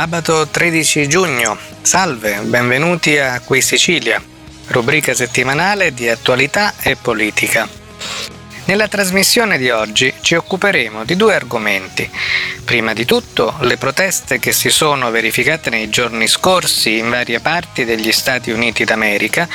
Sabato 0.00 0.48
13 0.48 1.06
giugno. 1.08 1.58
Salve, 1.82 2.38
benvenuti 2.44 3.18
a 3.18 3.38
Qui 3.40 3.60
Sicilia, 3.60 4.18
rubrica 4.68 5.12
settimanale 5.12 5.92
di 5.92 6.08
attualità 6.08 6.72
e 6.80 6.96
politica. 6.96 7.68
Nella 8.64 8.88
trasmissione 8.88 9.58
di 9.58 9.68
oggi 9.68 10.10
ci 10.22 10.36
occuperemo 10.36 11.04
di 11.04 11.16
due 11.16 11.34
argomenti. 11.34 12.10
Prima 12.64 12.94
di 12.94 13.04
tutto, 13.04 13.54
le 13.60 13.76
proteste 13.76 14.38
che 14.38 14.52
si 14.52 14.70
sono 14.70 15.10
verificate 15.10 15.68
nei 15.68 15.90
giorni 15.90 16.26
scorsi 16.28 16.96
in 16.96 17.10
varie 17.10 17.40
parti 17.40 17.84
degli 17.84 18.10
Stati 18.10 18.50
Uniti 18.50 18.84
d'America 18.84 19.46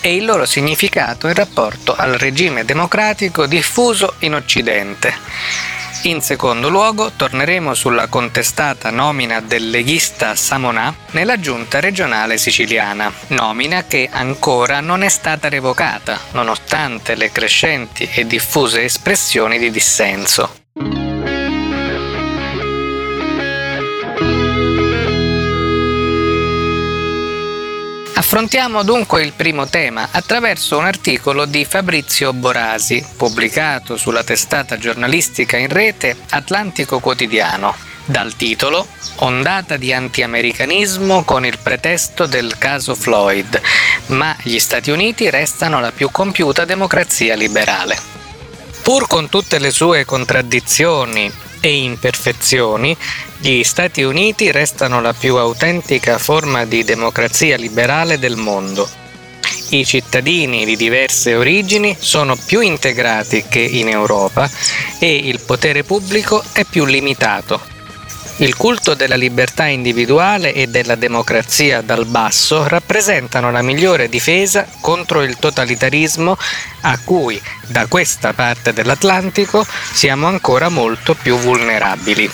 e 0.00 0.14
il 0.14 0.24
loro 0.24 0.46
significato 0.46 1.26
in 1.26 1.34
rapporto 1.34 1.96
al 1.96 2.12
regime 2.12 2.64
democratico 2.64 3.46
diffuso 3.46 4.14
in 4.20 4.36
Occidente. 4.36 5.78
In 6.04 6.22
secondo 6.22 6.70
luogo 6.70 7.12
torneremo 7.14 7.74
sulla 7.74 8.06
contestata 8.06 8.88
nomina 8.88 9.40
del 9.40 9.68
leghista 9.68 10.34
Samonà 10.34 10.94
nella 11.10 11.38
giunta 11.38 11.78
regionale 11.78 12.38
siciliana, 12.38 13.12
nomina 13.28 13.84
che 13.84 14.08
ancora 14.10 14.80
non 14.80 15.02
è 15.02 15.10
stata 15.10 15.50
revocata, 15.50 16.18
nonostante 16.32 17.16
le 17.16 17.30
crescenti 17.30 18.08
e 18.14 18.26
diffuse 18.26 18.84
espressioni 18.84 19.58
di 19.58 19.70
dissenso. 19.70 20.59
Affrontiamo 28.20 28.82
dunque 28.82 29.22
il 29.22 29.32
primo 29.32 29.66
tema 29.66 30.08
attraverso 30.10 30.76
un 30.76 30.84
articolo 30.84 31.46
di 31.46 31.64
Fabrizio 31.64 32.34
Borasi, 32.34 33.02
pubblicato 33.16 33.96
sulla 33.96 34.22
testata 34.22 34.76
giornalistica 34.76 35.56
in 35.56 35.68
rete 35.68 36.14
Atlantico 36.28 36.98
Quotidiano, 36.98 37.74
dal 38.04 38.36
titolo 38.36 38.86
Ondata 39.22 39.78
di 39.78 39.94
anti-americanismo 39.94 41.24
con 41.24 41.46
il 41.46 41.58
pretesto 41.62 42.26
del 42.26 42.58
caso 42.58 42.94
Floyd, 42.94 43.58
ma 44.08 44.36
gli 44.42 44.58
Stati 44.58 44.90
Uniti 44.90 45.30
restano 45.30 45.80
la 45.80 45.90
più 45.90 46.10
compiuta 46.10 46.66
democrazia 46.66 47.34
liberale. 47.34 47.98
Pur 48.82 49.06
con 49.06 49.30
tutte 49.30 49.58
le 49.58 49.70
sue 49.70 50.04
contraddizioni 50.04 51.32
e 51.60 51.82
imperfezioni, 51.82 52.96
gli 53.38 53.62
Stati 53.62 54.02
Uniti 54.02 54.50
restano 54.50 55.00
la 55.00 55.12
più 55.12 55.36
autentica 55.36 56.18
forma 56.18 56.64
di 56.64 56.84
democrazia 56.84 57.56
liberale 57.56 58.18
del 58.18 58.36
mondo. 58.36 58.88
I 59.70 59.84
cittadini 59.84 60.64
di 60.64 60.76
diverse 60.76 61.34
origini 61.34 61.96
sono 61.98 62.36
più 62.36 62.60
integrati 62.60 63.44
che 63.48 63.60
in 63.60 63.88
Europa 63.88 64.50
e 64.98 65.14
il 65.14 65.40
potere 65.40 65.84
pubblico 65.84 66.42
è 66.52 66.64
più 66.64 66.84
limitato. 66.84 67.78
Il 68.40 68.56
culto 68.56 68.94
della 68.94 69.16
libertà 69.16 69.66
individuale 69.66 70.54
e 70.54 70.66
della 70.66 70.94
democrazia 70.94 71.82
dal 71.82 72.06
basso 72.06 72.66
rappresentano 72.66 73.50
la 73.50 73.60
migliore 73.60 74.08
difesa 74.08 74.66
contro 74.80 75.22
il 75.22 75.36
totalitarismo 75.36 76.38
a 76.80 76.98
cui, 77.04 77.38
da 77.66 77.86
questa 77.86 78.32
parte 78.32 78.72
dell'Atlantico, 78.72 79.62
siamo 79.92 80.26
ancora 80.26 80.70
molto 80.70 81.14
più 81.14 81.36
vulnerabili. 81.36 82.30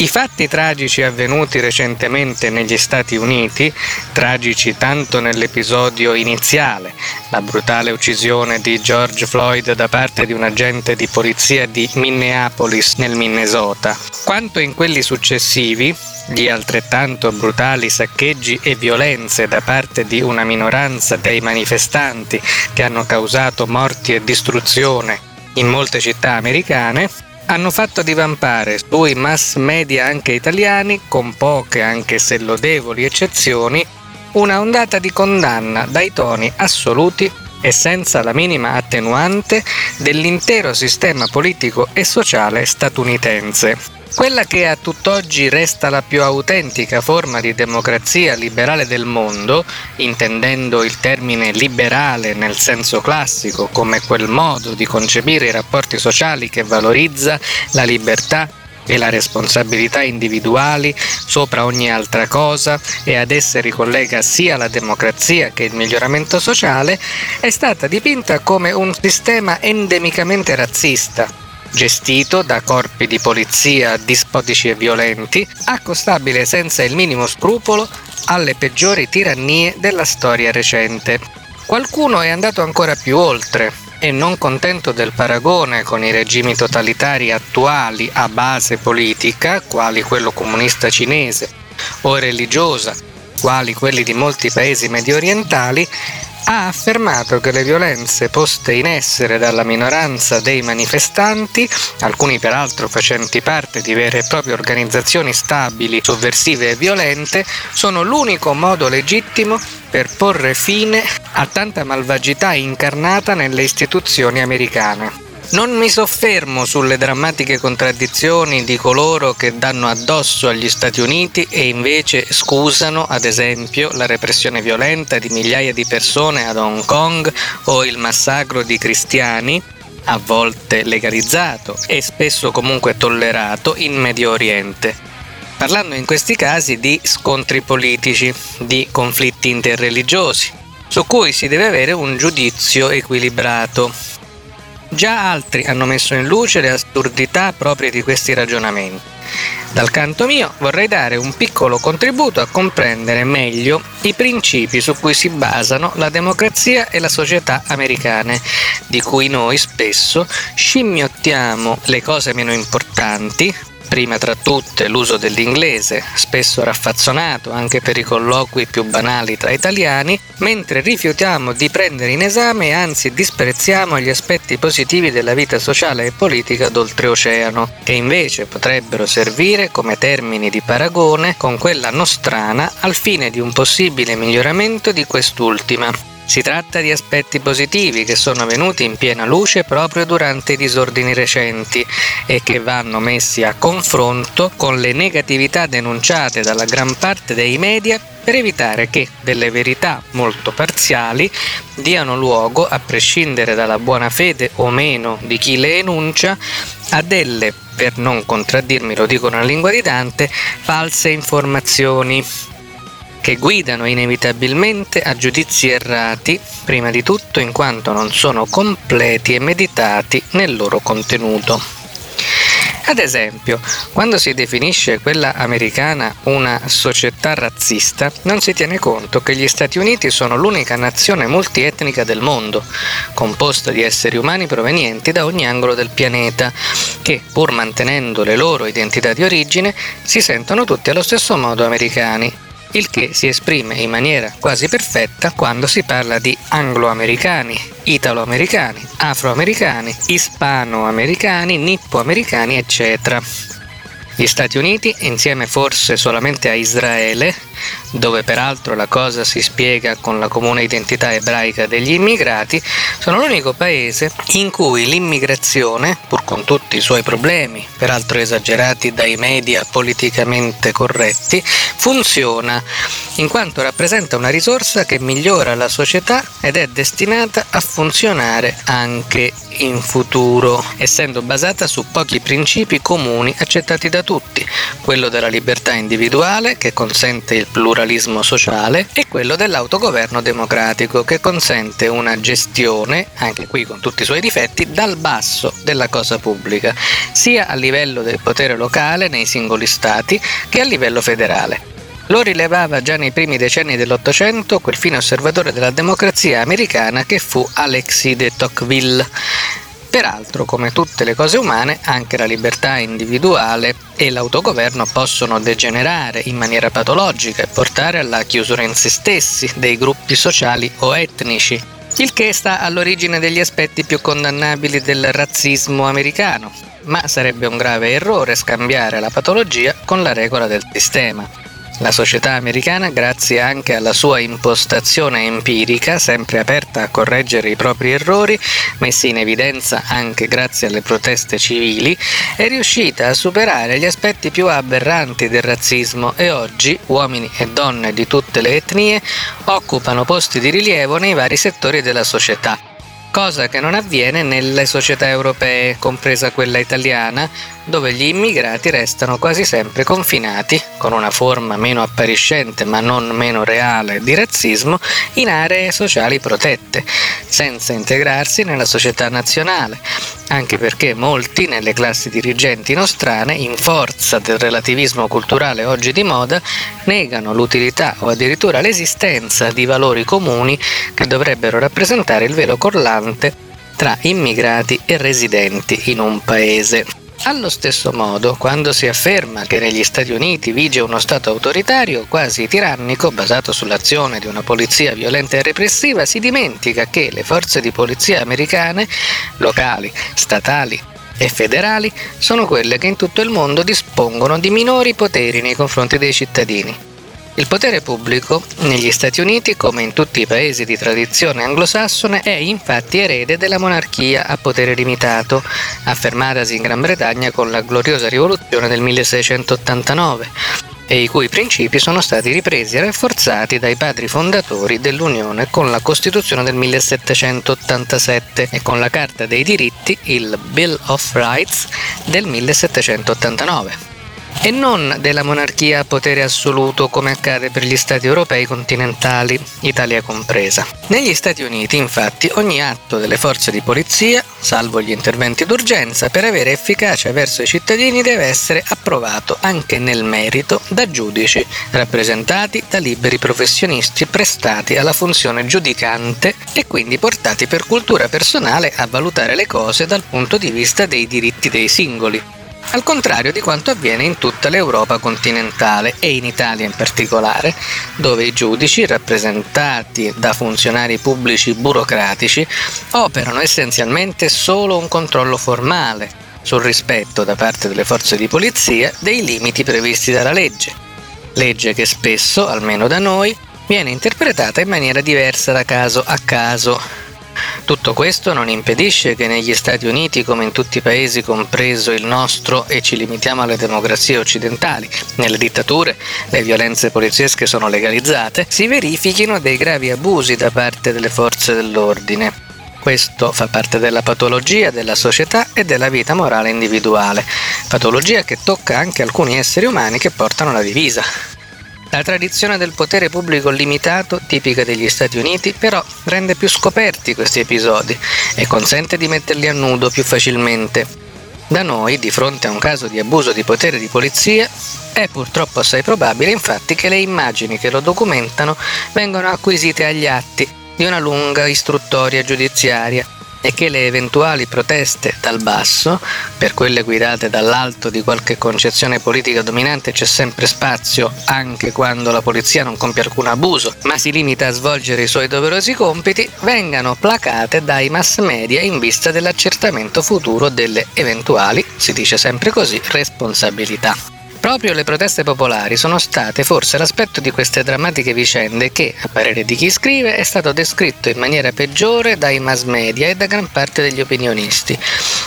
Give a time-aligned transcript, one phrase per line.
[0.00, 3.70] I fatti tragici avvenuti recentemente negli Stati Uniti,
[4.14, 6.94] tragici tanto nell'episodio iniziale,
[7.28, 12.94] la brutale uccisione di George Floyd da parte di un agente di polizia di Minneapolis
[12.94, 13.94] nel Minnesota,
[14.24, 15.94] quanto in quelli successivi,
[16.28, 22.40] gli altrettanto brutali saccheggi e violenze da parte di una minoranza dei manifestanti
[22.72, 25.20] che hanno causato morti e distruzione
[25.54, 32.20] in molte città americane, hanno fatto divampare sui mass media anche italiani, con poche anche
[32.20, 33.84] se lodevoli eccezioni,
[34.32, 37.28] una ondata di condanna dai toni assoluti
[37.60, 39.64] e senza la minima attenuante
[39.98, 43.99] dell'intero sistema politico e sociale statunitense.
[44.14, 49.64] Quella che a tutt'oggi resta la più autentica forma di democrazia liberale del mondo,
[49.96, 56.50] intendendo il termine liberale nel senso classico come quel modo di concepire i rapporti sociali
[56.50, 57.38] che valorizza
[57.72, 58.48] la libertà
[58.84, 60.94] e la responsabilità individuali
[61.26, 66.98] sopra ogni altra cosa e ad esse ricollega sia la democrazia che il miglioramento sociale,
[67.38, 74.74] è stata dipinta come un sistema endemicamente razzista gestito da corpi di polizia dispotici e
[74.74, 77.88] violenti, accostabile senza il minimo scrupolo
[78.26, 81.20] alle peggiori tirannie della storia recente.
[81.66, 87.30] Qualcuno è andato ancora più oltre e non contento del paragone con i regimi totalitari
[87.30, 91.48] attuali a base politica, quali quello comunista cinese,
[92.02, 92.94] o religiosa,
[93.40, 95.86] quali quelli di molti paesi medio orientali,
[96.44, 101.68] ha affermato che le violenze poste in essere dalla minoranza dei manifestanti,
[102.00, 108.54] alcuni peraltro facenti parte di vere e proprie organizzazioni stabili, sovversive e violente, sono l'unico
[108.54, 111.02] modo legittimo per porre fine
[111.32, 115.29] a tanta malvagità incarnata nelle istituzioni americane.
[115.52, 121.66] Non mi soffermo sulle drammatiche contraddizioni di coloro che danno addosso agli Stati Uniti e
[121.66, 127.32] invece scusano, ad esempio, la repressione violenta di migliaia di persone ad Hong Kong
[127.64, 129.60] o il massacro di cristiani,
[130.04, 134.94] a volte legalizzato e spesso comunque tollerato in Medio Oriente.
[135.56, 140.52] Parlando in questi casi di scontri politici, di conflitti interreligiosi,
[140.86, 144.18] su cui si deve avere un giudizio equilibrato
[144.92, 149.00] Già altri hanno messo in luce le assurdità proprie di questi ragionamenti.
[149.72, 155.14] Dal canto mio vorrei dare un piccolo contributo a comprendere meglio i principi su cui
[155.14, 158.40] si basano la democrazia e la società americane,
[158.88, 163.54] di cui noi spesso scimmiottiamo le cose meno importanti,
[163.90, 170.18] prima tra tutte l'uso dell'inglese, spesso raffazzonato anche per i colloqui più banali tra italiani,
[170.36, 176.06] mentre rifiutiamo di prendere in esame e anzi disprezziamo gli aspetti positivi della vita sociale
[176.06, 182.94] e politica d'oltreoceano, che invece potrebbero servire come termini di paragone con quella nostrana al
[182.94, 186.09] fine di un possibile miglioramento di quest'ultima.
[186.30, 191.12] Si tratta di aspetti positivi che sono venuti in piena luce proprio durante i disordini
[191.12, 191.84] recenti
[192.24, 197.98] e che vanno messi a confronto con le negatività denunciate dalla gran parte dei media
[197.98, 201.28] per evitare che delle verità molto parziali
[201.74, 206.38] diano luogo, a prescindere dalla buona fede o meno di chi le enuncia,
[206.90, 212.24] a delle, per non contraddirmi lo dico nella lingua di Dante, false informazioni
[213.20, 219.40] che guidano inevitabilmente a giudizi errati, prima di tutto in quanto non sono completi e
[219.40, 221.78] meditati nel loro contenuto.
[222.90, 223.60] Ad esempio,
[223.92, 229.78] quando si definisce quella americana una società razzista, non si tiene conto che gli Stati
[229.78, 232.64] Uniti sono l'unica nazione multietnica del mondo,
[233.14, 236.52] composta di esseri umani provenienti da ogni angolo del pianeta,
[237.02, 239.72] che, pur mantenendo le loro identità di origine,
[240.02, 245.32] si sentono tutti allo stesso modo americani il che si esprime in maniera quasi perfetta
[245.32, 253.20] quando si parla di anglo-americani, italo-americani, afroamericani, ispano-americani, nippo-americani, eccetera.
[254.20, 257.34] Gli Stati Uniti, insieme forse solamente a Israele,
[257.92, 262.62] dove peraltro la cosa si spiega con la comune identità ebraica degli immigrati,
[262.98, 269.16] sono l'unico paese in cui l'immigrazione, pur con tutti i suoi problemi, peraltro esagerati dai
[269.16, 272.62] media politicamente corretti, funziona
[273.14, 279.32] in quanto rappresenta una risorsa che migliora la società ed è destinata a funzionare anche
[279.60, 284.46] in futuro, essendo basata su pochi principi comuni accettati da tutti,
[284.82, 291.88] quello della libertà individuale che consente il pluralismo sociale e quello dell'autogoverno democratico che consente
[291.88, 296.74] una gestione, anche qui con tutti i suoi difetti, dal basso della cosa pubblica,
[297.12, 301.79] sia a livello del potere locale nei singoli stati che a livello federale.
[302.10, 307.48] Lo rilevava già nei primi decenni dell'Ottocento quel fine osservatore della democrazia americana che fu
[307.54, 309.08] Alexis de Tocqueville.
[309.88, 316.36] Peraltro, come tutte le cose umane, anche la libertà individuale e l'autogoverno possono degenerare in
[316.36, 321.62] maniera patologica e portare alla chiusura in se stessi dei gruppi sociali o etnici,
[321.98, 326.52] il che sta all'origine degli aspetti più condannabili del razzismo americano,
[326.86, 331.49] ma sarebbe un grave errore scambiare la patologia con la regola del sistema.
[331.82, 337.92] La società americana, grazie anche alla sua impostazione empirica, sempre aperta a correggere i propri
[337.92, 338.38] errori,
[338.80, 341.96] messi in evidenza anche grazie alle proteste civili,
[342.36, 347.94] è riuscita a superare gli aspetti più aberranti del razzismo e oggi uomini e donne
[347.94, 349.00] di tutte le etnie
[349.44, 352.58] occupano posti di rilievo nei vari settori della società
[353.10, 357.28] cosa che non avviene nelle società europee, compresa quella italiana,
[357.64, 363.44] dove gli immigrati restano quasi sempre confinati, con una forma meno appariscente ma non meno
[363.44, 364.78] reale di razzismo,
[365.14, 366.84] in aree sociali protette,
[367.26, 369.78] senza integrarsi nella società nazionale,
[370.28, 376.40] anche perché molti nelle classi dirigenti nostrane, in forza del relativismo culturale oggi di moda,
[376.84, 380.58] negano l'utilità o addirittura l'esistenza di valori comuni
[380.94, 386.99] che dovrebbero rappresentare il velo collante tra immigrati e residenti in un paese.
[387.24, 392.48] Allo stesso modo, quando si afferma che negli Stati Uniti vige uno Stato autoritario, quasi
[392.48, 397.72] tirannico, basato sull'azione di una polizia violenta e repressiva, si dimentica che le forze di
[397.72, 398.88] polizia americane,
[399.36, 400.80] locali, statali
[401.18, 405.98] e federali, sono quelle che in tutto il mondo dispongono di minori poteri nei confronti
[405.98, 406.89] dei cittadini.
[407.40, 412.34] Il potere pubblico negli Stati Uniti, come in tutti i paesi di tradizione anglosassone, è
[412.34, 415.42] infatti erede della monarchia a potere limitato,
[415.84, 420.28] affermatasi in Gran Bretagna con la gloriosa rivoluzione del 1689
[420.86, 425.80] e i cui principi sono stati ripresi e rafforzati dai padri fondatori dell'Unione con la
[425.80, 431.68] Costituzione del 1787 e con la Carta dei diritti, il Bill of Rights,
[432.04, 433.99] del 1789
[434.42, 440.02] e non della monarchia a potere assoluto come accade per gli stati europei continentali, Italia
[440.02, 440.66] compresa.
[440.88, 446.24] Negli Stati Uniti, infatti, ogni atto delle forze di polizia, salvo gli interventi d'urgenza, per
[446.24, 452.78] avere efficacia verso i cittadini deve essere approvato anche nel merito da giudici, rappresentati da
[452.78, 459.46] liberi professionisti prestati alla funzione giudicante e quindi portati per cultura personale a valutare le
[459.46, 462.38] cose dal punto di vista dei diritti dei singoli
[462.72, 467.54] al contrario di quanto avviene in tutta l'Europa continentale e in Italia in particolare,
[467.96, 472.46] dove i giudici, rappresentati da funzionari pubblici burocratici,
[472.92, 476.10] operano essenzialmente solo un controllo formale
[476.42, 480.72] sul rispetto da parte delle forze di polizia dei limiti previsti dalla legge.
[481.34, 483.36] Legge che spesso, almeno da noi,
[483.66, 486.80] viene interpretata in maniera diversa da caso a caso.
[487.64, 492.04] Tutto questo non impedisce che negli Stati Uniti, come in tutti i paesi, compreso il
[492.04, 495.96] nostro, e ci limitiamo alle democrazie occidentali, nelle dittature
[496.30, 502.48] le violenze poliziesche sono legalizzate, si verifichino dei gravi abusi da parte delle forze dell'ordine.
[502.80, 507.24] Questo fa parte della patologia della società e della vita morale individuale,
[507.68, 511.04] patologia che tocca anche alcuni esseri umani che portano la divisa.
[511.90, 517.40] La tradizione del potere pubblico limitato, tipica degli Stati Uniti, però rende più scoperti questi
[517.40, 517.98] episodi
[518.36, 520.86] e consente di metterli a nudo più facilmente.
[521.48, 524.48] Da noi, di fronte a un caso di abuso di potere di polizia,
[524.92, 528.56] è purtroppo assai probabile infatti che le immagini che lo documentano
[528.92, 533.04] vengano acquisite agli atti di una lunga istruttoria giudiziaria
[533.40, 536.00] e che le eventuali proteste dal basso,
[536.38, 542.22] per quelle guidate dall'alto di qualche concezione politica dominante c'è sempre spazio anche quando la
[542.22, 546.94] polizia non compie alcun abuso, ma si limita a svolgere i suoi doverosi compiti, vengano
[546.94, 554.19] placate dai mass media in vista dell'accertamento futuro delle eventuali, si dice sempre così, responsabilità.
[554.40, 559.44] Proprio le proteste popolari sono state forse l'aspetto di queste drammatiche vicende che, a parere
[559.44, 563.52] di chi scrive, è stato descritto in maniera peggiore dai mass media e da gran
[563.52, 564.78] parte degli opinionisti.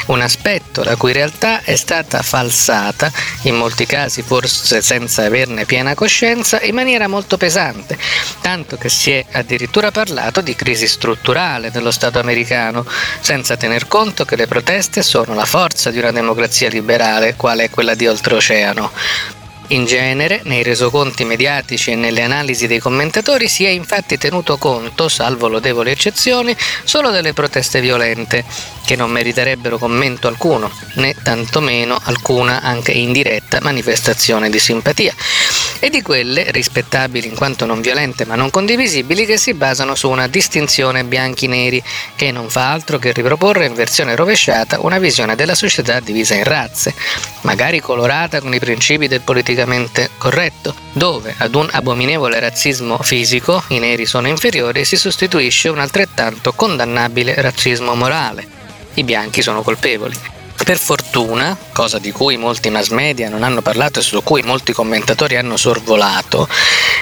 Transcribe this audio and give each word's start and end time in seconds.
Un 0.06 0.20
aspetto 0.22 0.84
la 0.84 0.98
cui 0.98 1.14
realtà 1.14 1.62
è 1.62 1.76
stata 1.76 2.22
falsata, 2.22 3.12
in 3.44 3.56
molti 3.56 3.86
casi 3.86 4.22
forse 4.22 4.82
senza 4.82 5.24
averne 5.24 5.66
piena 5.66 5.96
coscienza, 5.96 6.62
in 6.62 6.76
maniera 6.76 7.08
molto 7.08 7.38
pesante, 7.38 7.98
tanto 8.42 8.78
che 8.78 8.90
si 8.90 9.12
è 9.12 9.26
addirittura 9.32 9.92
parlato 9.92 10.42
di 10.42 10.56
crisi 10.56 10.88
strutturale 10.88 11.72
dello 11.72 11.92
Stato 11.92 12.20
americano, 12.20 12.86
senza 13.22 13.56
tener 13.56 13.88
conto 13.88 14.26
che 14.26 14.36
le 14.36 14.48
proteste 14.48 15.02
sono 15.04 15.34
la 15.34 15.46
forza 15.46 15.90
di 15.90 16.00
una 16.00 16.12
democrazia 16.12 16.68
liberale, 16.68 17.36
quale 17.36 17.66
è 17.66 17.70
quella 17.70 17.96
di 17.96 18.06
oltreoceano. 18.06 19.43
In 19.68 19.86
genere, 19.86 20.42
nei 20.44 20.62
resoconti 20.62 21.24
mediatici 21.24 21.92
e 21.92 21.96
nelle 21.96 22.22
analisi 22.22 22.68
dei 22.68 22.80
commentatori 22.80 23.48
si 23.48 23.64
è 23.64 23.70
infatti 23.70 24.18
tenuto 24.18 24.58
conto, 24.58 25.08
salvo 25.08 25.48
lodevoli 25.48 25.90
eccezioni, 25.90 26.56
solo 26.84 27.10
delle 27.10 27.34
proteste 27.34 27.80
violente, 27.80 28.44
che 28.86 28.96
non 28.96 29.10
meriterebbero 29.10 29.78
commento 29.78 30.28
alcuno, 30.28 30.70
né 30.96 31.16
tantomeno 31.24 32.00
alcuna 32.04 32.62
anche 32.62 32.92
indiretta 32.92 33.60
manifestazione 33.62 34.50
di 34.50 34.60
simpatia, 34.60 35.16
e 35.84 35.90
di 35.90 36.02
quelle, 36.02 36.50
rispettabili 36.50 37.28
in 37.28 37.36
quanto 37.36 37.66
non 37.66 37.82
violente 37.82 38.24
ma 38.24 38.36
non 38.36 38.50
condivisibili, 38.50 39.26
che 39.26 39.36
si 39.36 39.54
basano 39.54 39.96
su 39.96 40.10
una 40.10 40.28
distinzione 40.28 41.04
bianchi-neri, 41.04 41.84
che 42.16 42.32
non 42.32 42.50
fa 42.50 42.72
altro 42.72 42.98
che 42.98 43.12
riproporre 43.12 43.66
in 43.66 43.74
versione 43.74 44.16
rovesciata 44.16 44.80
una 44.80 44.98
visione 44.98 45.36
della 45.36 45.56
società 45.56 46.00
divisa 46.00 46.36
in 46.36 46.46
razze, 46.46 46.94
magari 47.42 47.82
colorata 47.82 48.40
con 48.40 48.54
i 48.54 48.60
principi 48.60 49.10
del 49.10 49.20
politicamente 49.20 50.12
corretto, 50.18 50.74
dove 50.94 51.36
ad 51.38 51.54
un 51.54 51.68
abominevole 51.70 52.40
razzismo 52.40 52.98
fisico, 53.00 53.62
i 53.68 53.80
neri 53.80 54.06
sono 54.06 54.30
inferiori, 54.30 54.86
si 54.86 54.96
sostituisce 54.96 55.68
un 55.68 55.80
altrettanto 55.80 56.54
condannabile 56.54 57.34
razzismo 57.36 57.94
morale 57.94 58.62
i 58.96 59.04
bianchi 59.04 59.42
sono 59.42 59.64
colpevoli. 59.64 60.16
Per 60.64 60.78
fortuna, 60.78 61.58
cosa 61.74 62.00
di 62.00 62.12
cui 62.12 62.38
molti 62.38 62.70
mass 62.70 62.88
media 62.88 63.28
non 63.28 63.44
hanno 63.44 63.62
parlato 63.62 64.00
e 64.00 64.02
su 64.02 64.24
cui 64.24 64.42
molti 64.44 64.72
commentatori 64.72 65.36
hanno 65.36 65.58
sorvolato, 65.58 66.48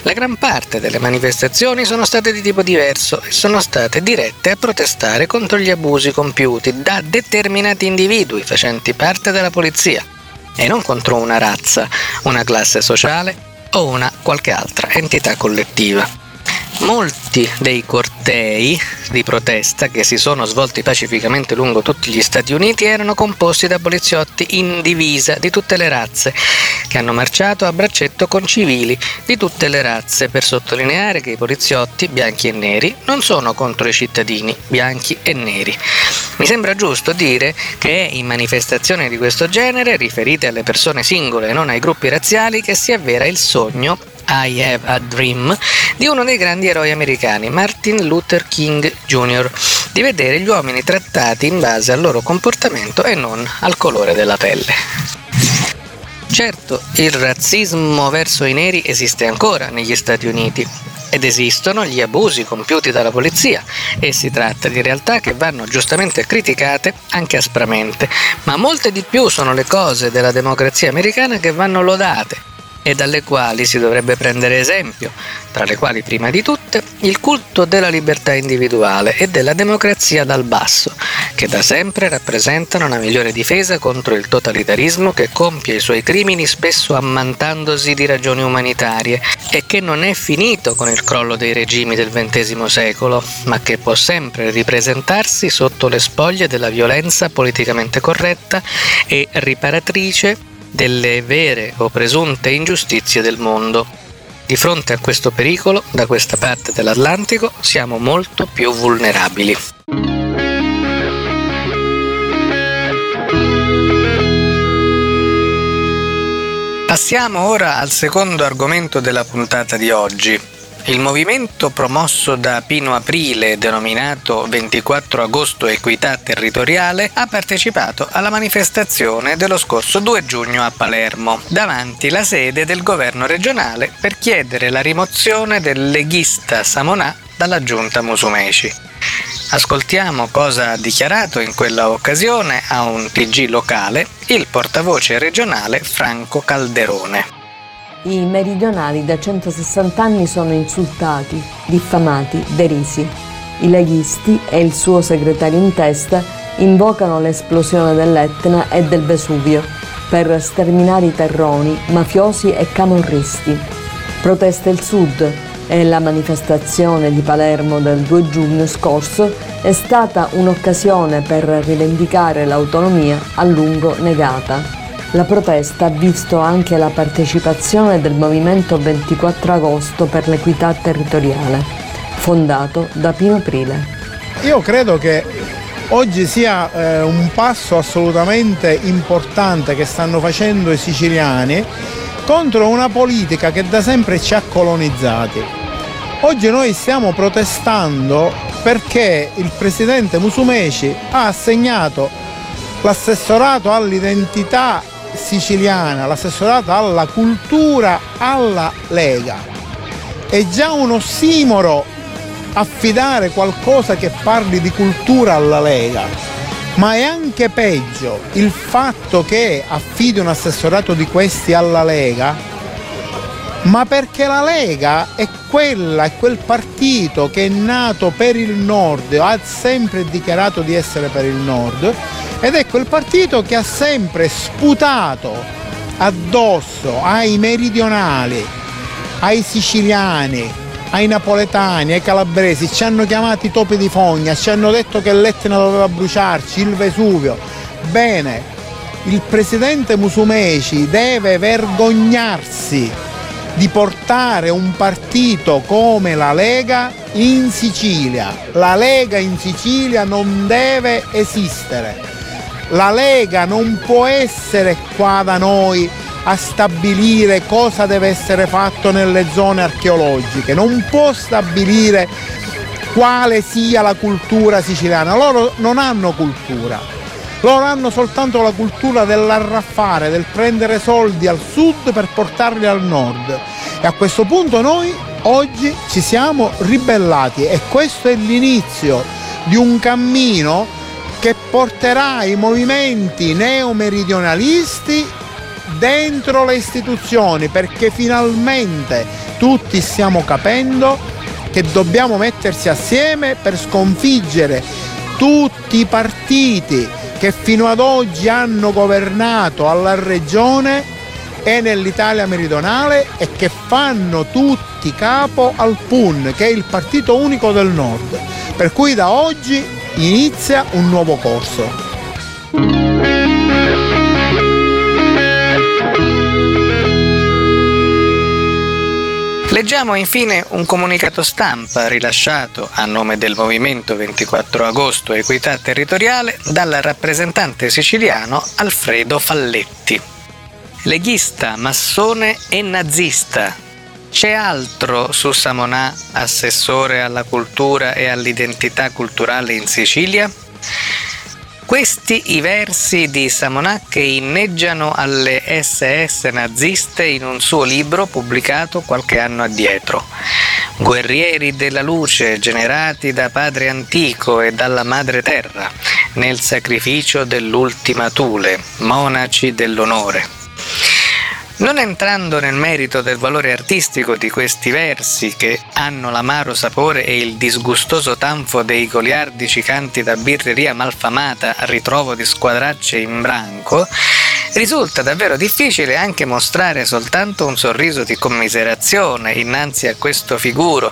la 0.01 0.13
gran 0.13 0.35
parte 0.35 0.79
delle 0.79 0.97
manifestazioni 0.97 1.85
sono 1.85 2.03
state 2.03 2.33
di 2.33 2.41
tipo 2.41 2.63
diverso 2.63 3.21
e 3.21 3.31
sono 3.31 3.61
state 3.61 4.01
dirette 4.01 4.49
a 4.49 4.55
protestare 4.55 5.27
contro 5.27 5.59
gli 5.59 5.69
abusi 5.69 6.11
compiuti 6.11 6.81
da 6.81 7.01
determinati 7.03 7.85
individui 7.85 8.41
facenti 8.41 8.93
parte 8.93 9.31
della 9.31 9.51
polizia 9.51 10.03
e 10.55 10.67
non 10.67 10.81
contro 10.81 11.17
una 11.17 11.37
razza, 11.37 11.87
una 12.23 12.43
classe 12.43 12.81
sociale 12.81 13.35
o 13.73 13.85
una 13.85 14.11
qualche 14.23 14.51
altra 14.51 14.89
entità 14.89 15.35
collettiva. 15.35 16.20
Molti 16.79 17.47
dei 17.59 17.83
cortei 17.85 18.79
di 19.11 19.23
protesta 19.23 19.89
che 19.89 20.03
si 20.03 20.17
sono 20.17 20.45
svolti 20.45 20.81
pacificamente 20.81 21.53
lungo 21.53 21.81
tutti 21.81 22.11
gli 22.11 22.21
Stati 22.21 22.53
Uniti 22.53 22.85
erano 22.85 23.13
composti 23.13 23.67
da 23.67 23.77
poliziotti 23.77 24.57
in 24.57 24.81
divisa 24.81 25.35
di 25.35 25.49
tutte 25.49 25.77
le 25.77 25.89
razze, 25.89 26.33
che 26.87 26.97
hanno 26.97 27.13
marciato 27.13 27.65
a 27.65 27.73
braccetto 27.73 28.27
con 28.27 28.45
civili 28.45 28.97
di 29.25 29.37
tutte 29.37 29.67
le 29.67 29.81
razze 29.81 30.29
per 30.29 30.43
sottolineare 30.43 31.21
che 31.21 31.31
i 31.31 31.37
poliziotti, 31.37 32.07
bianchi 32.07 32.47
e 32.47 32.51
neri, 32.51 32.95
non 33.05 33.21
sono 33.21 33.53
contro 33.53 33.87
i 33.87 33.93
cittadini, 33.93 34.55
bianchi 34.67 35.17
e 35.21 35.33
neri. 35.33 35.77
Mi 36.37 36.45
sembra 36.45 36.75
giusto 36.75 37.13
dire 37.13 37.53
che 37.77 38.07
è 38.07 38.13
in 38.13 38.25
manifestazioni 38.25 39.07
di 39.07 39.17
questo 39.17 39.47
genere, 39.47 39.97
riferite 39.97 40.47
alle 40.47 40.63
persone 40.63 41.03
singole 41.03 41.49
e 41.49 41.53
non 41.53 41.69
ai 41.69 41.79
gruppi 41.79 42.09
razziali, 42.09 42.61
che 42.61 42.75
si 42.75 42.91
avvera 42.91 43.25
il 43.25 43.37
sogno 43.37 43.97
i 44.27 44.61
Have 44.61 44.87
a 44.87 44.99
Dream 44.99 45.57
di 45.97 46.07
uno 46.07 46.23
dei 46.23 46.37
grandi 46.37 46.67
eroi 46.67 46.91
americani, 46.91 47.49
Martin 47.49 48.05
Luther 48.05 48.47
King 48.47 48.91
Jr., 49.05 49.51
di 49.91 50.01
vedere 50.01 50.39
gli 50.39 50.47
uomini 50.47 50.83
trattati 50.83 51.47
in 51.47 51.59
base 51.59 51.91
al 51.91 52.01
loro 52.01 52.21
comportamento 52.21 53.03
e 53.03 53.15
non 53.15 53.47
al 53.59 53.77
colore 53.77 54.13
della 54.13 54.37
pelle. 54.37 54.73
Certo, 56.31 56.81
il 56.95 57.11
razzismo 57.11 58.09
verso 58.09 58.45
i 58.45 58.53
neri 58.53 58.81
esiste 58.85 59.25
ancora 59.25 59.69
negli 59.69 59.95
Stati 59.95 60.27
Uniti 60.27 60.65
ed 61.09 61.25
esistono 61.25 61.85
gli 61.85 61.99
abusi 61.99 62.45
compiuti 62.45 62.91
dalla 62.91 63.11
polizia 63.11 63.61
e 63.99 64.13
si 64.13 64.31
tratta 64.31 64.69
di 64.69 64.81
realtà 64.81 65.19
che 65.19 65.33
vanno 65.33 65.65
giustamente 65.65 66.25
criticate 66.25 66.93
anche 67.09 67.35
aspramente, 67.35 68.07
ma 68.43 68.55
molte 68.55 68.93
di 68.93 69.03
più 69.07 69.27
sono 69.27 69.53
le 69.53 69.65
cose 69.65 70.09
della 70.09 70.31
democrazia 70.31 70.89
americana 70.89 71.37
che 71.37 71.51
vanno 71.51 71.81
lodate 71.81 72.50
e 72.83 72.95
dalle 72.95 73.23
quali 73.23 73.65
si 73.65 73.79
dovrebbe 73.79 74.15
prendere 74.15 74.59
esempio, 74.59 75.11
tra 75.51 75.65
le 75.65 75.75
quali 75.75 76.01
prima 76.01 76.29
di 76.29 76.41
tutte 76.41 76.81
il 76.99 77.19
culto 77.19 77.65
della 77.65 77.89
libertà 77.89 78.33
individuale 78.33 79.15
e 79.17 79.27
della 79.27 79.53
democrazia 79.53 80.23
dal 80.23 80.43
basso, 80.43 80.93
che 81.35 81.47
da 81.47 81.61
sempre 81.61 82.09
rappresentano 82.09 82.85
una 82.85 82.97
migliore 82.97 83.31
difesa 83.31 83.77
contro 83.77 84.15
il 84.15 84.27
totalitarismo 84.27 85.11
che 85.13 85.29
compie 85.31 85.75
i 85.75 85.79
suoi 85.79 86.03
crimini 86.03 86.45
spesso 86.47 86.95
ammantandosi 86.95 87.93
di 87.93 88.05
ragioni 88.05 88.41
umanitarie 88.41 89.21
e 89.51 89.63
che 89.65 89.79
non 89.79 90.03
è 90.03 90.13
finito 90.13 90.75
con 90.75 90.89
il 90.89 91.03
crollo 91.03 91.35
dei 91.35 91.53
regimi 91.53 91.95
del 91.95 92.09
XX 92.09 92.63
secolo, 92.65 93.23
ma 93.45 93.59
che 93.59 93.77
può 93.77 93.95
sempre 93.95 94.49
ripresentarsi 94.51 95.49
sotto 95.49 95.87
le 95.87 95.99
spoglie 95.99 96.47
della 96.47 96.69
violenza 96.69 97.29
politicamente 97.29 97.99
corretta 97.99 98.61
e 99.07 99.27
riparatrice 99.31 100.49
delle 100.71 101.21
vere 101.21 101.73
o 101.77 101.89
presunte 101.89 102.49
ingiustizie 102.49 103.21
del 103.21 103.37
mondo. 103.37 103.85
Di 104.45 104.55
fronte 104.55 104.93
a 104.93 104.97
questo 104.97 105.31
pericolo, 105.31 105.83
da 105.91 106.05
questa 106.05 106.37
parte 106.37 106.71
dell'Atlantico, 106.73 107.51
siamo 107.59 107.97
molto 107.99 108.47
più 108.51 108.73
vulnerabili. 108.73 109.55
Passiamo 116.87 117.47
ora 117.47 117.77
al 117.77 117.89
secondo 117.89 118.43
argomento 118.43 118.99
della 118.99 119.23
puntata 119.23 119.77
di 119.77 119.91
oggi, 119.91 120.37
il 120.85 120.99
movimento 120.99 121.69
promosso 121.69 122.35
da 122.35 122.61
Pino 122.65 122.95
Aprile, 122.95 123.57
denominato 123.57 124.45
24 124.47 125.23
agosto 125.23 125.67
Equità 125.67 126.17
Territoriale, 126.17 127.09
ha 127.13 127.27
partecipato 127.27 128.07
alla 128.09 128.29
manifestazione 128.29 129.37
dello 129.37 129.57
scorso 129.57 129.99
2 129.99 130.25
giugno 130.25 130.63
a 130.63 130.71
Palermo, 130.75 131.39
davanti 131.47 132.09
la 132.09 132.23
sede 132.23 132.65
del 132.65 132.83
governo 132.83 133.25
regionale 133.25 133.91
per 133.99 134.17
chiedere 134.17 134.69
la 134.69 134.81
rimozione 134.81 135.61
del 135.61 135.89
leghista 135.89 136.63
Samonà 136.63 137.15
dalla 137.35 137.63
giunta 137.63 138.01
Musumeci. 138.01 138.71
Ascoltiamo 139.51 140.29
cosa 140.31 140.71
ha 140.71 140.77
dichiarato 140.77 141.39
in 141.39 141.53
quella 141.53 141.89
occasione 141.89 142.63
a 142.67 142.83
un 142.83 143.09
TG 143.11 143.49
locale 143.49 144.07
il 144.27 144.47
portavoce 144.47 145.19
regionale 145.19 145.79
Franco 145.79 146.41
Calderone. 146.41 147.40
I 148.03 148.25
meridionali 148.25 149.05
da 149.05 149.19
160 149.19 150.01
anni 150.01 150.25
sono 150.25 150.51
insultati, 150.53 151.39
diffamati, 151.67 152.43
derisi. 152.55 153.07
I 153.59 153.69
leghisti 153.69 154.39
e 154.49 154.59
il 154.59 154.73
suo 154.73 155.01
segretario 155.01 155.59
in 155.59 155.71
testa 155.71 156.23
invocano 156.57 157.19
l'esplosione 157.19 157.93
dell'Etna 157.93 158.69
e 158.69 158.83
del 158.85 159.03
Vesuvio 159.03 159.61
per 160.09 160.41
sterminare 160.41 161.05
i 161.05 161.13
terroni, 161.13 161.77
mafiosi 161.89 162.51
e 162.51 162.67
camorristi. 162.71 163.55
Protesta 164.23 164.71
il 164.71 164.81
Sud 164.81 165.31
e 165.67 165.83
la 165.83 165.99
manifestazione 165.99 167.13
di 167.13 167.21
Palermo 167.21 167.79
del 167.79 167.99
2 167.99 168.29
giugno 168.29 168.65
scorso 168.65 169.31
è 169.61 169.71
stata 169.73 170.27
un'occasione 170.31 171.21
per 171.21 171.43
rivendicare 171.43 172.45
l'autonomia 172.45 173.19
a 173.35 173.43
lungo 173.43 173.95
negata. 173.99 174.80
La 175.13 175.25
protesta 175.25 175.87
ha 175.87 175.89
visto 175.89 176.39
anche 176.39 176.77
la 176.77 176.87
partecipazione 176.87 177.99
del 177.99 178.13
Movimento 178.13 178.77
24 178.77 179.51
agosto 179.51 180.05
per 180.05 180.29
l'equità 180.29 180.73
territoriale, 180.73 181.61
fondato 182.15 182.87
da 182.93 183.11
Pino 183.11 183.39
Prile. 183.39 183.85
Io 184.43 184.61
credo 184.61 184.97
che 184.97 185.21
oggi 185.89 186.25
sia 186.25 186.71
eh, 186.71 187.01
un 187.01 187.29
passo 187.33 187.77
assolutamente 187.77 188.71
importante 188.83 189.75
che 189.75 189.83
stanno 189.83 190.21
facendo 190.21 190.71
i 190.71 190.77
siciliani 190.77 191.61
contro 192.25 192.69
una 192.69 192.87
politica 192.87 193.51
che 193.51 193.67
da 193.67 193.81
sempre 193.81 194.17
ci 194.17 194.33
ha 194.33 194.41
colonizzati. 194.47 195.43
Oggi 196.21 196.49
noi 196.49 196.71
stiamo 196.71 197.11
protestando 197.11 198.31
perché 198.63 199.29
il 199.35 199.51
presidente 199.57 200.19
Musumeci 200.19 200.95
ha 201.11 201.27
assegnato 201.27 202.09
l'assessorato 202.81 203.73
all'identità 203.73 204.90
siciliana, 205.13 206.05
l'assessorato 206.05 206.71
alla 206.71 207.05
cultura 207.05 207.99
alla 208.17 208.71
Lega. 208.89 209.37
È 210.29 210.45
già 210.47 210.71
un 210.71 210.91
ossimoro 210.91 211.85
affidare 212.53 213.29
qualcosa 213.29 213.95
che 213.95 214.11
parli 214.23 214.59
di 214.61 214.71
cultura 214.71 215.35
alla 215.35 215.59
Lega, 215.59 216.03
ma 216.75 216.95
è 216.95 217.03
anche 217.03 217.49
peggio 217.49 218.19
il 218.33 218.51
fatto 218.51 219.23
che 219.23 219.63
affidi 219.67 220.19
un 220.19 220.27
assessorato 220.27 220.93
di 220.93 221.05
questi 221.05 221.53
alla 221.53 221.83
Lega 221.83 222.51
ma 223.63 223.85
perché 223.85 224.25
la 224.25 224.43
Lega 224.43 225.09
è 225.15 225.27
quella, 225.47 226.05
è 226.05 226.13
quel 226.17 226.37
partito 226.37 227.29
che 227.29 227.45
è 227.45 227.49
nato 227.49 228.11
per 228.15 228.35
il 228.35 228.53
nord, 228.53 229.13
ha 229.13 229.37
sempre 229.41 230.03
dichiarato 230.05 230.61
di 230.61 230.73
essere 230.73 231.09
per 231.09 231.25
il 231.25 231.35
nord 231.35 231.93
ed 232.41 232.55
è 232.55 232.65
quel 232.65 232.87
partito 232.87 233.43
che 233.43 233.55
ha 233.55 233.63
sempre 233.63 234.27
sputato 234.27 235.31
addosso 235.97 237.03
ai 237.03 237.37
meridionali, 237.37 238.43
ai 239.19 239.43
siciliani, 239.43 240.51
ai 240.89 241.05
napoletani, 241.05 241.93
ai 241.93 242.01
calabresi, 242.01 242.67
ci 242.67 242.83
hanno 242.83 243.05
chiamati 243.05 243.51
topi 243.51 243.77
di 243.77 243.87
fogna, 243.87 244.33
ci 244.33 244.49
hanno 244.49 244.71
detto 244.71 245.01
che 245.03 245.13
l'Etna 245.13 245.55
doveva 245.55 245.87
bruciarci, 245.87 246.61
il 246.61 246.75
Vesuvio. 246.75 247.37
Bene, 247.91 248.41
il 249.03 249.21
presidente 249.21 249.95
Musumeci 249.95 250.89
deve 250.89 251.37
vergognarsi 251.37 252.91
di 253.53 253.67
portare 253.67 254.49
un 254.49 254.73
partito 254.75 255.61
come 255.67 256.15
la 256.15 256.33
Lega 256.33 256.91
in 257.13 257.51
Sicilia. 257.51 258.35
La 258.53 258.75
Lega 258.75 259.17
in 259.17 259.37
Sicilia 259.37 260.03
non 260.03 260.47
deve 260.47 261.03
esistere. 261.11 262.20
La 262.71 262.89
Lega 262.89 263.43
non 263.43 263.81
può 263.85 264.05
essere 264.05 264.77
qua 264.95 265.23
da 265.25 265.37
noi 265.37 265.89
a 266.23 266.35
stabilire 266.37 267.45
cosa 267.45 267.85
deve 267.85 268.07
essere 268.07 268.47
fatto 268.47 268.91
nelle 268.91 269.25
zone 269.33 269.61
archeologiche, 269.61 270.53
non 270.53 270.85
può 270.89 271.11
stabilire 271.11 272.07
quale 272.93 273.41
sia 273.41 273.81
la 273.81 273.93
cultura 273.95 274.61
siciliana. 274.61 275.17
Loro 275.17 275.51
non 275.57 275.79
hanno 275.79 276.13
cultura, 276.13 276.79
loro 277.41 277.65
hanno 277.65 277.89
soltanto 277.89 278.41
la 278.41 278.51
cultura 278.51 279.03
dell'arraffare, 279.03 280.09
del 280.09 280.25
prendere 280.31 280.79
soldi 280.79 281.27
al 281.27 281.39
sud 281.39 281.91
per 281.91 282.07
portarli 282.13 282.67
al 282.67 282.81
nord. 282.81 283.37
E 283.81 283.85
a 283.85 283.91
questo 283.91 284.23
punto 284.23 284.61
noi 284.61 284.93
oggi 285.23 285.75
ci 285.89 285.99
siamo 285.99 286.51
ribellati 286.59 287.45
e 287.45 287.59
questo 287.67 288.07
è 288.07 288.15
l'inizio 288.15 289.03
di 289.43 289.57
un 289.57 289.77
cammino 289.77 290.79
che 291.21 291.35
porterà 291.51 292.23
i 292.23 292.35
movimenti 292.35 293.35
neomeridionalisti 293.35 295.07
dentro 295.77 296.45
le 296.45 296.55
istituzioni 296.55 297.47
perché 297.47 297.91
finalmente 297.91 299.05
tutti 299.37 299.79
stiamo 299.81 300.23
capendo 300.25 300.97
che 301.51 301.61
dobbiamo 301.61 302.17
mettersi 302.17 302.69
assieme 302.69 303.35
per 303.39 303.55
sconfiggere 303.55 304.63
tutti 305.17 305.77
i 305.77 305.85
partiti 305.85 306.89
che 307.19 307.31
fino 307.31 307.67
ad 307.67 307.79
oggi 307.79 308.27
hanno 308.27 308.73
governato 308.73 309.69
alla 309.69 309.93
regione 309.93 310.83
e 311.43 311.61
nell'Italia 311.61 312.25
meridionale 312.25 313.05
e 313.17 313.29
che 313.31 313.47
fanno 313.67 314.25
tutti 314.25 314.91
capo 314.95 315.53
al 315.55 315.77
PUN, 315.87 316.33
che 316.35 316.47
è 316.47 316.49
il 316.49 316.63
partito 316.67 317.15
unico 317.15 317.51
del 317.51 317.67
nord. 317.67 318.19
Per 318.55 318.73
cui 318.73 318.95
da 318.95 319.11
oggi 319.11 319.79
inizia 319.95 320.65
un 320.71 320.89
nuovo 320.89 321.17
corso. 321.17 321.91
Leggiamo 329.51 329.95
infine 329.95 330.45
un 330.49 330.65
comunicato 330.65 331.21
stampa 331.21 331.87
rilasciato 331.87 332.69
a 332.71 332.85
nome 332.85 333.17
del 333.17 333.35
Movimento 333.35 333.95
24 333.95 334.65
Agosto 334.65 335.13
Equità 335.13 335.57
Territoriale 335.57 336.39
dal 336.45 336.71
rappresentante 336.81 337.69
siciliano 337.69 338.43
Alfredo 338.55 339.19
Falletti. 339.19 340.01
Leghista, 340.83 341.57
massone 341.57 342.37
e 342.49 342.61
nazista. 342.61 343.70
C'è 344.11 344.33
altro 344.33 345.13
su 345.13 345.31
Samonà, 345.31 345.95
assessore 346.11 347.01
alla 347.01 347.23
cultura 347.23 347.93
e 347.93 348.09
all'identità 348.09 348.89
culturale 348.91 349.53
in 349.53 349.65
Sicilia? 349.67 350.29
Questi 351.65 352.35
i 352.35 352.41
versi 352.41 353.09
di 353.09 353.29
Samonac 353.29 353.87
che 353.87 354.01
inneggiano 354.01 354.91
alle 354.91 355.41
SS 355.63 356.25
naziste 356.25 357.05
in 357.05 357.23
un 357.23 357.39
suo 357.39 357.63
libro 357.63 358.05
pubblicato 358.05 358.81
qualche 358.81 359.17
anno 359.17 359.43
addietro. 359.43 360.05
Guerrieri 360.77 361.55
della 361.55 361.81
luce 361.81 362.37
generati 362.37 363.13
da 363.13 363.29
Padre 363.29 363.69
Antico 363.69 364.41
e 364.41 364.51
dalla 364.51 364.83
Madre 364.83 365.21
Terra, 365.21 365.71
nel 366.15 366.41
sacrificio 366.41 367.23
dell'ultima 367.23 368.09
Tule, 368.09 368.59
monaci 368.79 369.55
dell'onore. 369.55 370.40
Non 371.61 371.77
entrando 371.77 372.39
nel 372.39 372.55
merito 372.55 373.03
del 373.03 373.19
valore 373.19 373.51
artistico 373.51 374.17
di 374.17 374.31
questi 374.31 374.71
versi 374.71 375.35
che 375.35 375.59
hanno 375.73 376.09
l'amaro 376.09 376.55
sapore 376.55 377.05
e 377.05 377.19
il 377.19 377.35
disgustoso 377.35 378.17
tanfo 378.17 378.63
dei 378.63 378.87
goliardici 378.87 379.61
canti 379.61 380.01
da 380.01 380.15
birreria 380.15 380.73
malfamata 380.73 381.53
a 381.55 381.65
ritrovo 381.65 382.15
di 382.15 382.25
squadracce 382.25 382.97
in 382.97 383.21
branco, 383.21 383.87
risulta 384.53 385.03
davvero 385.03 385.37
difficile 385.37 385.95
anche 385.95 386.25
mostrare 386.25 386.83
soltanto 386.83 387.45
un 387.45 387.55
sorriso 387.55 388.03
di 388.03 388.15
commiserazione 388.15 389.33
innanzi 389.33 389.85
a 389.85 389.95
questo 389.95 390.39
figuro, 390.39 390.91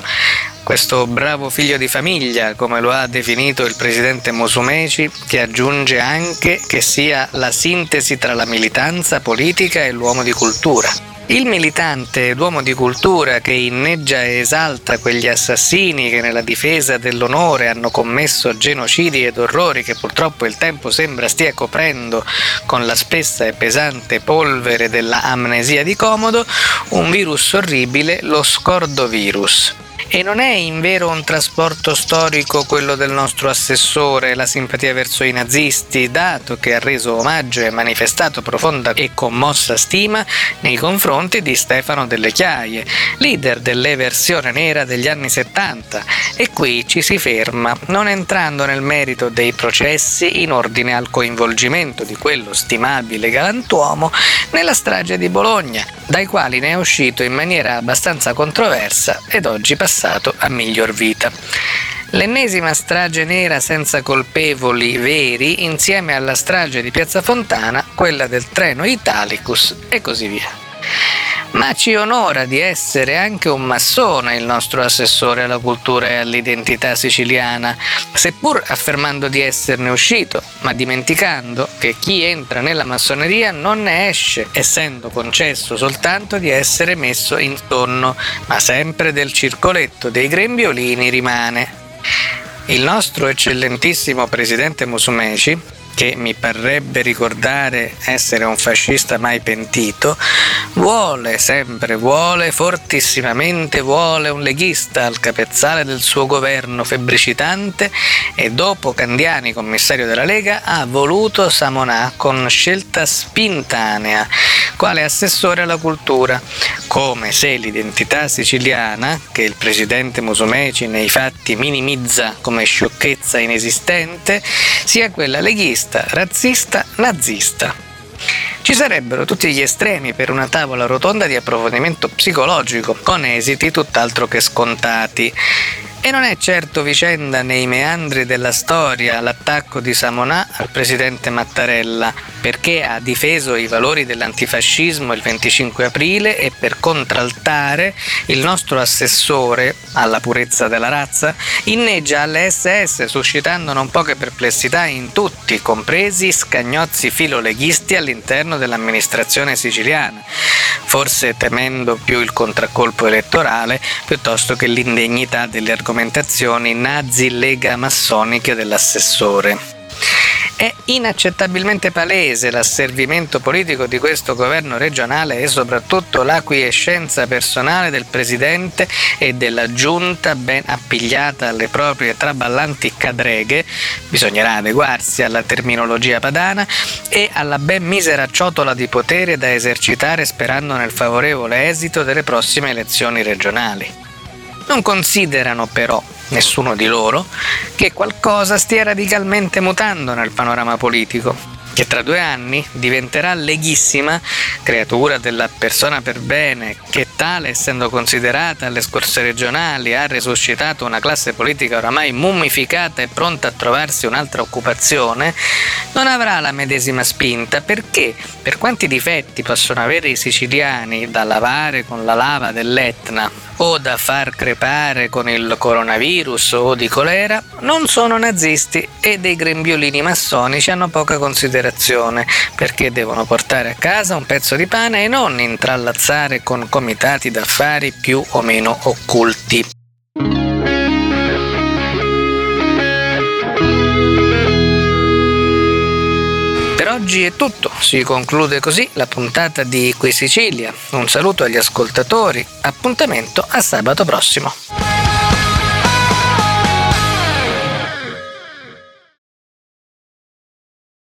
questo 0.69 1.07
bravo 1.07 1.49
figlio 1.49 1.77
di 1.77 1.87
famiglia, 1.87 2.53
come 2.53 2.79
lo 2.79 2.91
ha 2.91 3.07
definito 3.07 3.65
il 3.65 3.73
presidente 3.75 4.31
Musumeci, 4.31 5.09
che 5.25 5.41
aggiunge 5.41 5.99
anche 5.99 6.61
che 6.63 6.79
sia 6.79 7.27
la 7.31 7.51
sintesi 7.51 8.19
tra 8.19 8.35
la 8.35 8.45
militanza 8.45 9.19
politica 9.19 9.83
e 9.83 9.91
l'uomo 9.91 10.21
di 10.21 10.31
cultura. 10.31 10.87
Il 11.25 11.47
militante 11.47 12.29
ed 12.29 12.39
uomo 12.39 12.61
di 12.61 12.75
cultura 12.75 13.39
che 13.39 13.51
inneggia 13.51 14.23
e 14.23 14.41
esalta 14.41 14.99
quegli 14.99 15.27
assassini 15.27 16.11
che 16.11 16.21
nella 16.21 16.41
difesa 16.41 16.99
dell'onore 16.99 17.67
hanno 17.67 17.89
commesso 17.89 18.55
genocidi 18.55 19.25
ed 19.25 19.39
orrori 19.39 19.83
che 19.83 19.95
purtroppo 19.95 20.45
il 20.45 20.55
tempo 20.57 20.91
sembra 20.91 21.27
stia 21.27 21.51
coprendo 21.55 22.23
con 22.67 22.85
la 22.85 22.93
spessa 22.93 23.47
e 23.47 23.53
pesante 23.53 24.19
polvere 24.19 24.87
della 24.87 25.23
amnesia 25.23 25.83
di 25.83 25.95
comodo, 25.95 26.45
un 26.89 27.09
virus 27.09 27.53
orribile, 27.53 28.19
lo 28.21 28.43
scordo 28.43 29.07
virus 29.07 29.87
E 30.11 30.23
non 30.23 30.39
è 30.39 30.53
in 30.53 30.81
vero 30.81 31.07
un 31.07 31.23
trasporto 31.23 31.93
storico 31.93 32.63
quello 32.63 32.95
del 32.95 33.11
nostro 33.11 33.47
assessore, 33.47 34.33
la 34.33 34.47
simpatia 34.47 34.91
verso 34.91 35.23
i 35.23 35.31
nazisti, 35.31 36.09
dato 36.09 36.57
che 36.57 36.73
ha 36.73 36.79
reso 36.79 37.15
omaggio 37.15 37.61
e 37.61 37.69
manifestato 37.69 38.41
profonda 38.41 38.93
e 38.93 39.11
commossa 39.13 39.77
stima 39.77 40.25
nei 40.61 40.77
confronti 40.77 41.43
di 41.43 41.53
Stefano 41.53 42.07
Delle 42.07 42.31
Chiaie, 42.31 42.87
leader 43.17 43.59
dell'eversione 43.59 44.51
nera 44.51 44.83
degli 44.83 45.07
anni 45.07 45.29
70. 45.29 46.03
E 46.35 46.49
qui 46.49 46.87
ci 46.87 47.03
si 47.03 47.19
ferma, 47.19 47.77
non 47.87 48.07
entrando 48.07 48.65
nel 48.65 48.81
merito 48.81 49.29
dei 49.29 49.53
processi 49.53 50.41
in 50.41 50.51
ordine 50.51 50.95
al 50.95 51.11
coinvolgimento 51.11 52.03
di 52.03 52.15
quello 52.15 52.55
stimabile 52.55 53.29
galantuomo 53.29 54.11
nella 54.51 54.73
strage 54.73 55.19
di 55.19 55.29
Bologna, 55.29 55.85
dai 56.07 56.25
quali 56.25 56.59
ne 56.59 56.69
è 56.69 56.73
uscito 56.73 57.21
in 57.21 57.33
maniera 57.33 57.75
abbastanza 57.75 58.33
controversa 58.33 59.21
ed 59.27 59.45
oggi 59.45 59.75
passato 59.99 60.33
a 60.37 60.47
miglior 60.47 60.93
vita. 60.93 61.29
L'ennesima 62.11 62.73
strage 62.73 63.25
nera 63.25 63.59
senza 63.59 64.01
colpevoli 64.01 64.97
veri 64.97 65.65
insieme 65.65 66.15
alla 66.15 66.35
strage 66.35 66.81
di 66.81 66.89
Piazza 66.89 67.21
Fontana, 67.21 67.85
quella 67.95 68.25
del 68.27 68.47
treno 68.47 68.85
Italicus 68.85 69.75
e 69.89 69.99
così 69.99 70.27
via 70.27 70.49
ma 71.51 71.73
ci 71.73 71.95
onora 71.95 72.45
di 72.45 72.59
essere 72.59 73.17
anche 73.17 73.49
un 73.49 73.63
massone 73.63 74.35
il 74.35 74.45
nostro 74.45 74.83
assessore 74.83 75.43
alla 75.43 75.57
cultura 75.57 76.07
e 76.07 76.15
all'identità 76.17 76.95
siciliana, 76.95 77.75
seppur 78.13 78.61
affermando 78.67 79.27
di 79.27 79.41
esserne 79.41 79.89
uscito, 79.89 80.41
ma 80.61 80.73
dimenticando 80.73 81.67
che 81.79 81.95
chi 81.99 82.23
entra 82.23 82.61
nella 82.61 82.83
massoneria 82.83 83.51
non 83.51 83.83
ne 83.83 84.09
esce, 84.09 84.47
essendo 84.51 85.09
concesso 85.09 85.75
soltanto 85.77 86.37
di 86.37 86.49
essere 86.49 86.95
messo 86.95 87.37
in 87.37 87.57
tonno, 87.67 88.15
ma 88.45 88.59
sempre 88.59 89.11
del 89.11 89.33
circoletto 89.33 90.09
dei 90.09 90.27
grembiolini 90.27 91.09
rimane. 91.09 91.87
Il 92.65 92.83
nostro 92.83 93.27
eccellentissimo 93.27 94.27
presidente 94.27 94.85
Musumeci, 94.85 95.59
che 95.99 96.13
mi 96.15 96.33
parrebbe 96.33 97.01
ricordare 97.01 97.95
essere 98.05 98.45
un 98.45 98.55
fascista 98.55 99.17
mai 99.17 99.41
pentito, 99.41 100.15
vuole, 100.75 101.37
sempre 101.37 101.97
vuole, 101.97 102.53
fortissimamente 102.53 103.81
vuole 103.81 104.29
un 104.29 104.41
leghista 104.41 105.05
al 105.05 105.19
capezzale 105.19 105.83
del 105.83 105.99
suo 105.99 106.25
governo 106.25 106.85
febbricitante 106.85 107.91
e 108.33 108.49
dopo 108.51 108.93
Candiani, 108.93 109.51
commissario 109.51 110.05
della 110.05 110.23
Lega, 110.23 110.61
ha 110.63 110.85
voluto 110.85 111.49
Samonà 111.49 112.13
con 112.15 112.47
scelta 112.47 113.05
spintanea, 113.05 114.25
quale 114.77 115.03
assessore 115.03 115.63
alla 115.63 115.75
cultura, 115.75 116.41
come 116.87 117.33
se 117.33 117.57
l'identità 117.57 118.29
siciliana, 118.29 119.19
che 119.33 119.41
il 119.41 119.55
presidente 119.55 120.21
Musumeci 120.21 120.87
nei 120.87 121.09
fatti 121.09 121.57
minimizza 121.57 122.37
come 122.39 122.63
sciocchezza 122.63 123.37
inesistente, 123.37 124.41
sia 124.85 125.11
quella 125.11 125.41
leghista 125.41 125.88
razzista, 125.89 126.05
razzista, 126.09 126.85
nazista. 126.95 127.75
Ci 128.61 128.73
sarebbero 128.73 129.25
tutti 129.25 129.51
gli 129.51 129.61
estremi 129.61 130.13
per 130.13 130.29
una 130.29 130.47
tavola 130.47 130.85
rotonda 130.85 131.25
di 131.25 131.35
approfondimento 131.35 132.07
psicologico, 132.09 132.95
con 133.01 133.25
esiti 133.25 133.71
tutt'altro 133.71 134.27
che 134.27 134.41
scontati. 134.41 135.33
E 136.01 136.11
non 136.11 136.23
è 136.23 136.37
certo 136.37 136.83
vicenda 136.83 137.41
nei 137.41 137.65
meandri 137.67 138.25
della 138.25 138.51
storia 138.51 139.19
l'attacco 139.19 139.79
di 139.79 139.93
Samonà 139.93 140.47
al 140.51 140.69
presidente 140.69 141.29
Mattarella, 141.29 142.13
perché 142.41 142.83
ha 142.83 142.99
difeso 142.99 143.55
i 143.55 143.67
valori 143.67 144.05
dell'antifascismo 144.05 145.13
il 145.13 145.21
25 145.21 145.85
aprile 145.85 146.37
e 146.37 146.51
per 146.57 146.79
contraltare 146.79 147.93
il 148.27 148.39
nostro 148.39 148.79
assessore 148.79 149.75
alla 149.93 150.19
purezza 150.19 150.67
della 150.67 150.89
razza 150.89 151.35
inneggia 151.65 152.21
alle 152.21 152.49
SS 152.49 153.05
suscitando 153.05 153.73
non 153.73 153.89
poche 153.89 154.15
perplessità 154.15 154.85
in 154.85 155.11
tutti, 155.11 155.61
compresi 155.61 156.31
scagnozzi 156.31 157.09
filoleghisti 157.09 157.95
all'interno 157.95 158.57
dell'amministrazione 158.57 159.55
siciliana, 159.55 160.23
forse 160.85 161.35
temendo 161.37 161.95
più 161.95 162.19
il 162.19 162.33
contraccolpo 162.33 163.07
elettorale 163.07 163.81
piuttosto 164.05 164.55
che 164.55 164.67
l'indegnità 164.67 165.45
delle 165.45 165.71
argomentazioni 165.71 166.73
nazi-lega 166.73 167.75
massoniche 167.75 168.55
dell'assessore. 168.55 169.78
È 170.59 170.73
inaccettabilmente 170.87 171.89
palese 171.89 172.51
l'asservimento 172.51 173.39
politico 173.39 173.85
di 173.85 173.97
questo 173.97 174.35
governo 174.35 174.77
regionale 174.77 175.39
e 175.39 175.47
soprattutto 175.47 176.21
l'acquiescenza 176.21 177.27
personale 177.27 177.89
del 177.89 178.03
presidente 178.03 178.85
e 179.19 179.35
della 179.35 179.71
giunta 179.71 180.35
ben 180.35 180.63
appigliata 180.65 181.47
alle 181.47 181.69
proprie 181.69 182.17
traballanti 182.17 182.91
cadreghe, 182.93 183.63
bisognerà 184.09 184.55
adeguarsi 184.55 185.23
alla 185.23 185.43
terminologia 185.43 186.19
padana, 186.19 186.67
e 187.07 187.29
alla 187.31 187.57
ben 187.57 187.85
misera 187.85 188.27
ciotola 188.27 188.73
di 188.73 188.89
potere 188.89 189.37
da 189.37 189.53
esercitare 189.53 190.25
sperando 190.25 190.75
nel 190.75 190.91
favorevole 190.91 191.69
esito 191.69 192.03
delle 192.03 192.23
prossime 192.23 192.71
elezioni 192.71 193.23
regionali. 193.23 194.08
Non 194.69 194.83
considerano 194.83 195.65
però 195.65 196.01
nessuno 196.29 196.75
di 196.75 196.85
loro 196.85 197.25
che 197.75 197.91
qualcosa 197.91 198.59
stia 198.59 198.83
radicalmente 198.83 199.61
mutando 199.61 200.13
nel 200.13 200.29
panorama 200.29 200.77
politico 200.77 201.58
che 201.79 201.87
tra 201.87 202.01
due 202.01 202.19
anni 202.19 202.61
diventerà 202.73 203.33
leghissima, 203.33 204.19
creatura 204.63 205.17
della 205.17 205.47
persona 205.47 206.01
per 206.01 206.19
bene, 206.19 206.75
che 206.89 207.07
tale 207.15 207.47
essendo 207.47 207.89
considerata 207.89 208.65
alle 208.65 208.81
scorse 208.81 209.21
regionali 209.21 209.95
ha 209.95 210.05
resuscitato 210.05 210.83
una 210.83 210.99
classe 210.99 211.31
politica 211.31 211.77
oramai 211.77 212.11
mummificata 212.11 213.01
e 213.01 213.07
pronta 213.07 213.47
a 213.47 213.53
trovarsi 213.55 214.07
un'altra 214.07 214.41
occupazione, 214.41 215.33
non 215.93 216.07
avrà 216.07 216.41
la 216.41 216.51
medesima 216.51 217.01
spinta. 217.05 217.61
Perché, 217.61 218.13
per 218.41 218.57
quanti 218.57 218.85
difetti 218.85 219.41
possono 219.41 219.81
avere 219.81 220.09
i 220.09 220.17
siciliani 220.17 221.09
da 221.09 221.23
lavare 221.23 221.85
con 221.85 222.03
la 222.03 222.13
lava 222.13 222.51
dell'Etna 222.51 223.31
o 223.61 223.77
da 223.77 223.97
far 223.97 224.35
crepare 224.35 225.09
con 225.09 225.29
il 225.29 225.55
coronavirus 225.57 226.53
o 226.53 226.75
di 226.75 226.87
colera, 226.87 227.41
non 227.59 227.87
sono 227.87 228.17
nazisti 228.17 228.85
e 229.01 229.19
dei 229.19 229.35
grembiolini 229.35 230.01
massonici 230.01 230.71
hanno 230.71 230.87
poca 230.87 231.17
considerazione 231.17 231.67
perché 232.55 232.91
devono 232.91 233.25
portare 233.25 233.71
a 233.71 233.75
casa 233.77 234.15
un 234.15 234.25
pezzo 234.25 234.55
di 234.55 234.67
pane 234.67 235.03
e 235.03 235.07
non 235.07 235.39
intrallazzare 235.39 236.43
con 236.43 236.67
comitati 236.69 237.31
d'affari 237.31 237.91
più 237.91 238.23
o 238.29 238.41
meno 238.41 238.77
occulti. 238.83 239.77
Oggi 247.09 247.23
è 247.23 247.35
tutto, 247.35 247.71
si 247.79 248.03
conclude 248.03 248.59
così 248.59 248.87
la 248.93 249.07
puntata 249.07 249.63
di 249.63 249.95
Qui 249.97 250.11
Sicilia. 250.11 250.71
Un 250.91 251.09
saluto 251.09 251.43
agli 251.43 251.57
ascoltatori, 251.57 252.45
appuntamento 252.61 253.43
a 253.47 253.61
sabato 253.61 254.05
prossimo. 254.05 254.98